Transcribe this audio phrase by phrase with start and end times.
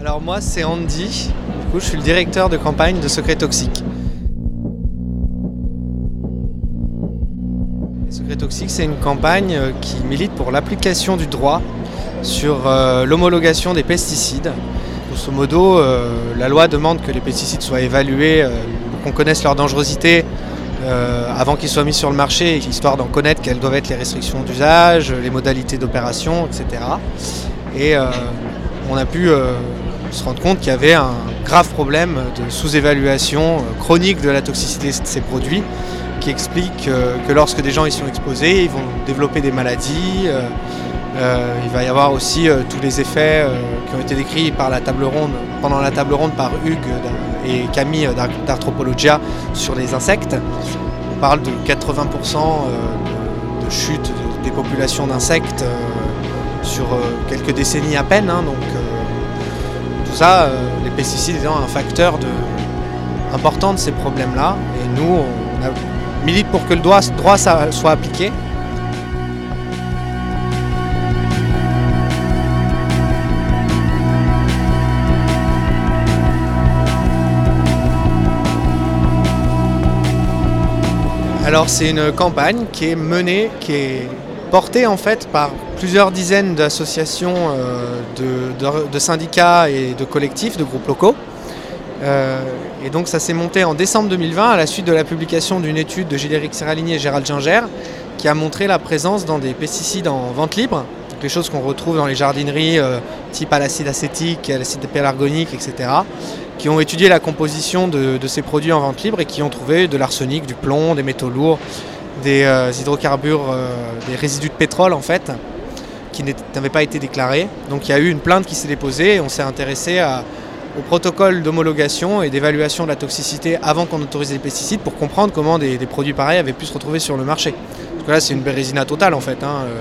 [0.00, 1.30] Alors moi c'est Andy,
[1.60, 3.82] du coup je suis le directeur de campagne de Secret Toxique.
[8.08, 11.60] Secret Toxique c'est une campagne euh, qui milite pour l'application du droit
[12.22, 14.52] sur euh, l'homologation des pesticides.
[15.10, 18.46] Grosso modo, euh, la loi demande que les pesticides soient évalués,
[19.02, 20.24] qu'on connaisse leur dangerosité
[21.36, 24.42] avant qu'ils soient mis sur le marché, histoire d'en connaître quelles doivent être les restrictions
[24.42, 26.82] d'usage, les modalités d'opération, etc.
[27.76, 27.94] Et
[28.88, 29.28] on a pu
[30.10, 31.12] se rendre compte qu'il y avait un
[31.44, 35.62] grave problème de sous-évaluation chronique de la toxicité de ces produits
[36.20, 36.90] qui explique
[37.26, 40.26] que lorsque des gens y sont exposés, ils vont développer des maladies.
[40.26, 40.42] Euh,
[41.16, 43.44] euh, il va y avoir aussi euh, tous les effets
[43.88, 45.32] qui ont été décrits par la table ronde,
[45.62, 46.92] pendant la table ronde par Hugues
[47.46, 48.08] et Camille
[48.46, 49.20] d'Arthropologia
[49.54, 50.36] sur les insectes.
[51.12, 52.36] On parle de 80%
[53.64, 54.12] de, chute
[54.44, 55.64] des populations d'insectes
[56.62, 56.86] sur
[57.28, 58.30] quelques décennies à peine.
[58.30, 58.44] Hein,
[60.08, 60.48] tout ça,
[60.84, 62.18] les pesticides étant un facteur
[63.34, 64.56] important de ces problèmes-là.
[64.82, 68.32] Et nous, on milite pour que le droit, soit appliqué.
[81.44, 84.08] Alors c'est une campagne qui est menée, qui est
[84.50, 88.00] portée en fait par plusieurs dizaines d'associations, euh,
[88.90, 91.14] de, syndicats et de collectifs, de groupes locaux.
[92.02, 92.40] Euh,
[92.84, 95.76] et donc ça s'est monté en décembre 2020 à la suite de la publication d'une
[95.76, 97.62] étude de Giléric Serralini et Gérald Ginger
[98.18, 100.84] qui a montré la présence dans des pesticides en vente libre,
[101.22, 102.98] les choses qu'on retrouve dans les jardineries euh,
[103.32, 105.90] type à l'acide acétique, à l'acide pélargonique, etc.,
[106.58, 109.86] qui ont étudié la composition de, ces produits en vente libre et qui ont trouvé
[109.86, 111.58] de l'arsenic, du plomb, des métaux lourds,
[112.22, 113.54] des euh, hydrocarbures,
[114.08, 115.32] des résidus de pétrole en fait,
[116.12, 117.48] qui n'avaient pas été déclarés.
[117.70, 120.00] Donc il y a eu une plainte qui s'est déposée et on s'est intéressé
[120.78, 125.32] au protocole d'homologation et d'évaluation de la toxicité avant qu'on autorise les pesticides pour comprendre
[125.32, 127.54] comment des, produits pareils avaient pu se retrouver sur le marché.
[127.98, 129.42] Parce là, c'est une bérésina totale en fait.
[129.42, 129.64] Hein.
[129.66, 129.80] Euh,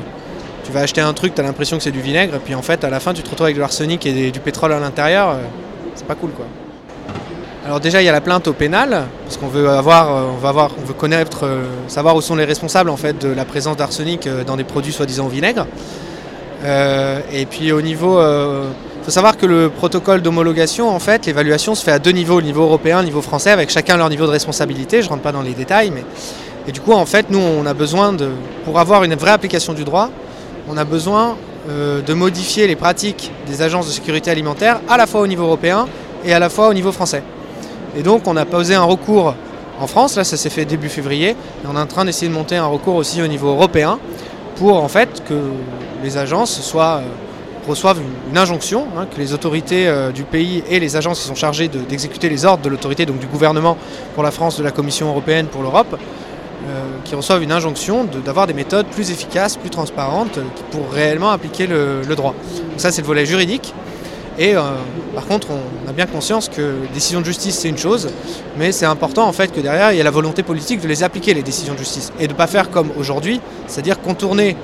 [0.63, 2.61] tu vas acheter un truc, tu as l'impression que c'est du vinaigre, et puis en
[2.61, 5.29] fait, à la fin, tu te retrouves avec de l'arsenic et du pétrole à l'intérieur.
[5.29, 5.35] Euh,
[5.95, 6.45] c'est pas cool quoi.
[7.67, 10.37] Alors déjà, il y a la plainte au pénal, parce qu'on veut avoir, euh, on
[10.37, 11.45] va avoir, on veut connaître,
[11.87, 15.27] savoir où sont les responsables en fait de la présence d'arsenic dans des produits soi-disant
[15.27, 15.67] vinaigre.
[16.65, 18.19] et puis au niveau
[19.07, 22.45] faut savoir que le protocole d'homologation, en fait, l'évaluation se fait à deux niveaux, le
[22.45, 25.01] niveau européen, le niveau français, avec chacun leur niveau de responsabilité.
[25.01, 26.03] Je rentre pas dans les détails, mais
[26.67, 28.31] et du coup, en fait, nous, on a besoin de,
[28.65, 30.09] pour avoir une vraie application du droit,
[30.67, 31.37] on a besoin
[31.69, 35.43] euh, de modifier les pratiques des agences de sécurité alimentaire à la fois au niveau
[35.43, 35.87] européen
[36.25, 37.23] et à la fois au niveau français.
[37.97, 39.33] Et donc, on a posé un recours
[39.79, 42.33] en France, là, ça s'est fait début février, et on est en train d'essayer de
[42.33, 43.99] monter un recours aussi au niveau européen
[44.55, 45.35] pour en fait que
[46.03, 46.99] les agences euh,
[47.67, 47.99] reçoivent
[48.31, 51.67] une, injonction, hein, que les autorités euh, du pays et les agences qui sont chargées
[51.67, 53.77] d'exécuter les ordres de l'autorité, donc du gouvernement
[54.15, 58.47] pour la France, de la Commission européenne pour l'Europe, euh, qui reçoivent une injonction d'avoir
[58.47, 60.39] des méthodes plus efficaces, plus transparentes,
[60.71, 62.33] pour réellement appliquer le, droit.
[62.55, 63.73] Donc ça c'est le volet juridique.
[64.39, 64.61] Et euh,
[65.15, 68.09] par contre, on a bien conscience que décision de justice c'est une chose,
[68.57, 71.03] mais c'est important en fait que derrière il y a la volonté politique de les
[71.03, 74.55] appliquer les décisions de justice et de ne pas faire comme aujourd'hui, c'est-à-dire contourner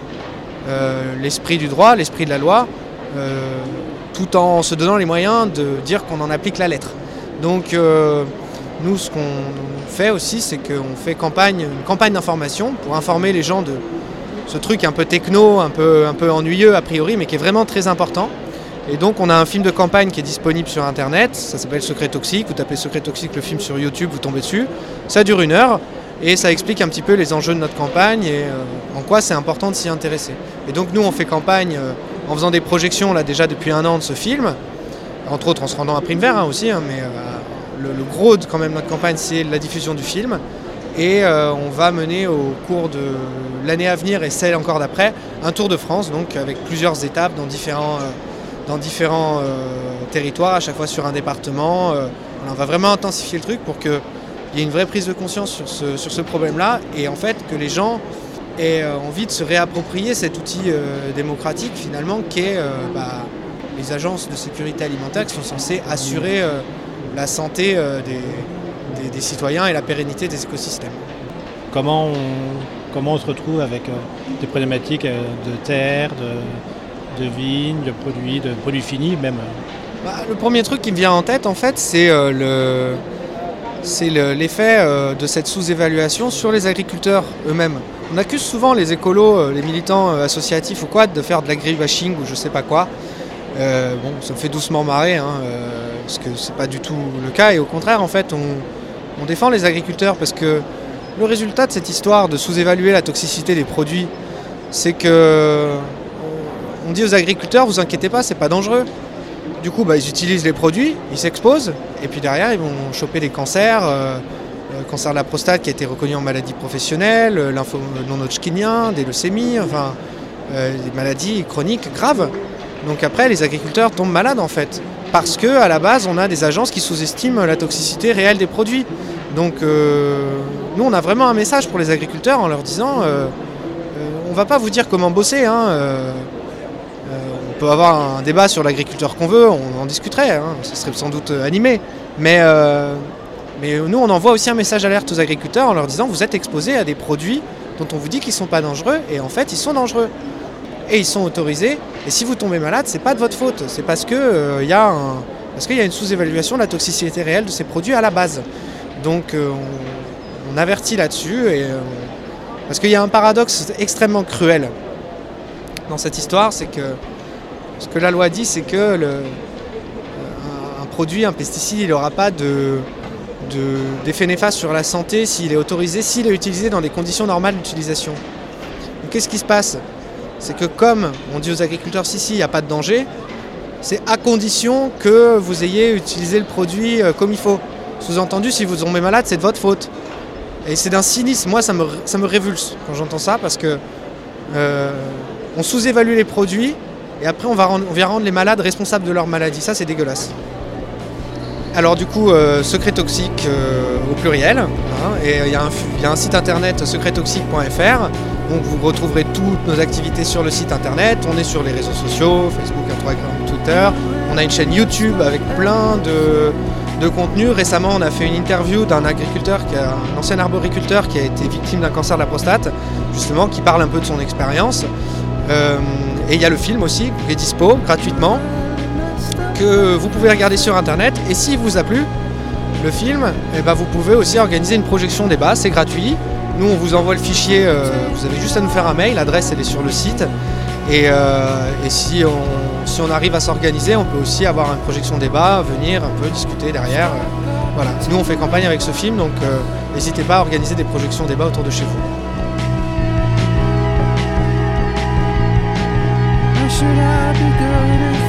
[1.21, 2.67] l'esprit du droit, l'esprit de la loi,
[3.15, 3.59] euh,
[4.13, 6.91] tout en se donnant les moyens de dire qu'on en applique la lettre.
[7.41, 8.23] Donc euh,
[8.83, 9.19] nous, ce qu'on
[9.87, 13.73] fait aussi, c'est qu'on fait campagne, une campagne d'information pour informer les gens de
[14.47, 17.39] ce truc un peu techno, un peu, un peu ennuyeux a priori, mais qui est
[17.39, 18.29] vraiment très important.
[18.91, 21.81] Et donc on a un film de campagne qui est disponible sur internet, ça s'appelle
[21.81, 24.67] Secret Toxique, vous tapez Secret Toxique le film sur YouTube, vous tombez dessus.
[25.07, 25.79] Ça dure une heure
[26.21, 29.21] et ça explique un petit peu les enjeux de notre campagne et euh, en quoi
[29.21, 30.33] c'est important de s'y intéresser.
[30.67, 31.79] Et donc nous on fait campagne
[32.27, 34.53] en faisant des projections là déjà depuis un an de ce film,
[35.29, 38.37] entre autres en se rendant à Prime Vert hein, aussi, hein, mais euh, le, gros
[38.37, 40.39] de quand même notre campagne c'est la diffusion du film.
[40.97, 42.99] Et euh, on va mener au cours de
[43.65, 45.13] l'année à venir et celle encore d'après
[45.43, 48.09] un tour de France, donc avec plusieurs étapes dans différents, euh,
[48.67, 49.41] dans différents
[50.11, 51.93] territoires, à chaque fois sur un département.
[52.49, 53.99] on va vraiment intensifier le truc pour qu'il
[54.55, 57.35] y ait une vraie prise de conscience sur ce, sur ce problème-là et en fait
[57.49, 57.99] que les gens
[58.59, 63.25] et euh, envie de se réapproprier cet outil euh, démocratique finalement qui est euh, bah,
[63.77, 66.43] les agences de sécurité alimentaire qui sont censées assurer
[67.15, 67.75] la santé
[69.11, 70.91] des, citoyens et la pérennité des écosystèmes.
[71.71, 73.81] Comment on, comment on se retrouve avec
[74.39, 76.37] des problématiques de terre, de,
[77.19, 79.37] de vignes, de produits, de produits finis même
[80.03, 82.95] bah, Le premier truc qui me vient en tête en fait c'est le
[83.81, 84.85] c'est l'effet
[85.19, 87.79] de cette sous-évaluation sur les agriculteurs eux-mêmes.
[88.13, 91.47] On accuse souvent les écolos, euh, les militants euh, associatifs ou quoi, de faire de
[91.47, 92.87] l'agribashing ou je sais pas quoi.
[93.57, 95.41] bon, ça me fait doucement marrer, hein,
[96.05, 97.53] parce que c'est pas du tout le cas.
[97.53, 100.61] Et au contraire, en fait, on défend les agriculteurs parce que
[101.19, 104.07] le résultat de cette histoire de sous-évaluer la toxicité des produits,
[104.69, 105.69] c'est que
[106.87, 108.85] on dit aux agriculteurs, vous inquiétez pas, c'est pas dangereux.
[109.61, 113.19] Du coup, bah, ils utilisent les produits, ils s'exposent, et puis derrière, ils vont choper
[113.19, 114.17] des cancers, euh,
[114.77, 118.19] le cancer de la prostate qui a été reconnu en maladie professionnelle, euh, l'info non
[118.21, 119.93] hodgkinien, des leucémies, enfin,
[120.53, 122.29] euh, des maladies chroniques graves.
[122.87, 124.81] Donc après, les agriculteurs tombent malades en fait,
[125.11, 128.47] parce que à la base, on a des agences qui sous-estiment la toxicité réelle des
[128.47, 128.85] produits.
[129.37, 133.01] Donc nous, on a vraiment un message pour les agriculteurs en leur disant,
[134.29, 135.45] on va pas vous dire comment bosser.
[135.45, 136.13] Hein,
[137.49, 140.91] on peut avoir un débat sur l'agriculteur qu'on veut, on en discuterait, hein, ce serait
[140.93, 141.79] sans doute euh, animé.
[142.19, 142.95] Mais, euh,
[143.61, 146.35] mais nous, on envoie aussi un message alerte aux agriculteurs en leur disant vous êtes
[146.35, 147.41] exposés à des produits
[147.79, 150.09] dont on vous dit qu'ils ne sont pas dangereux, et en fait, ils sont dangereux.
[150.89, 153.83] Et ils sont autorisés, et si vous tombez malade, c'est pas de votre faute, c'est
[153.83, 155.23] parce qu'il euh, y, a un,
[155.69, 158.41] y a une sous-évaluation de la toxicité réelle de ces produits à la base.
[159.01, 161.47] Donc on, avertit là-dessus,
[162.67, 164.69] parce qu'il y a un paradoxe extrêmement cruel
[165.93, 166.95] dans cette histoire, c'est que
[167.77, 169.21] ce que la loi dit, c'est que le,
[170.81, 172.79] un, produit, un pesticide, il n'aura pas de,
[174.03, 177.55] d'effet néfaste sur la santé s'il est autorisé, s'il est utilisé dans des conditions normales
[177.57, 178.13] d'utilisation.
[179.11, 179.77] Qu'est-ce qui se passe?
[180.39, 183.05] C'est que comme on dit aux agriculteurs, si, si, il n'y a pas de danger,
[183.81, 187.59] c'est à condition que vous ayez utilisé le produit euh, comme il faut.
[187.99, 189.91] Sous-entendu, si vous tombez malade, c'est de votre faute.
[190.67, 191.51] Et c'est d'un cynisme.
[191.51, 193.77] Moi, ça me, ça me révulse quand j'entends ça parce que
[194.55, 194.91] euh,
[195.57, 196.75] on sous-évalue les produits
[197.23, 199.61] et après, on, va vient rendre les malades responsables de leur maladie.
[199.61, 200.31] Ça, c'est dégueulasse.
[201.73, 204.59] Alors du coup, euh, Secret Toxique euh, au pluriel.
[204.59, 204.67] Hein,
[205.23, 208.09] et il y, a un site internet secrettoxique.fr.
[208.49, 211.19] Donc vous retrouverez toutes nos activités sur le site internet.
[211.33, 213.89] On est sur les réseaux sociaux, Facebook, Instagram, Twitter.
[214.31, 216.51] On a une chaîne YouTube avec plein de,
[217.01, 217.51] de contenus.
[217.51, 219.61] Récemment, on a fait une interview d'un agriculteur,
[220.15, 222.69] un ancien arboriculteur qui a été victime d'un cancer de la prostate,
[223.13, 224.85] justement, qui parle un peu de son expérience.
[225.49, 225.77] Euh,
[226.29, 228.39] et il y a le film aussi qui est dispo gratuitement,
[229.59, 231.13] que vous pouvez regarder sur internet.
[231.29, 232.05] Et s'il vous a plu,
[232.83, 233.25] le film,
[233.57, 236.15] eh ben, vous pouvez aussi organiser une projection débat, c'est gratuit.
[236.59, 239.15] Nous, on vous envoie le fichier, euh, vous avez juste à nous faire un mail,
[239.15, 240.23] l'adresse elle est sur le site.
[240.89, 241.45] Et, euh,
[241.87, 246.03] si, on, si, on, arrive à s'organiser, on peut aussi avoir une projection débat, venir
[246.03, 247.11] un peu discuter derrière.
[247.75, 247.91] voilà.
[248.09, 249.31] Nous, on fait campagne avec ce film, donc
[249.95, 252.22] n'hésitez pas à organiser des projections débat autour de chez vous.
[256.83, 258.22] Should I be good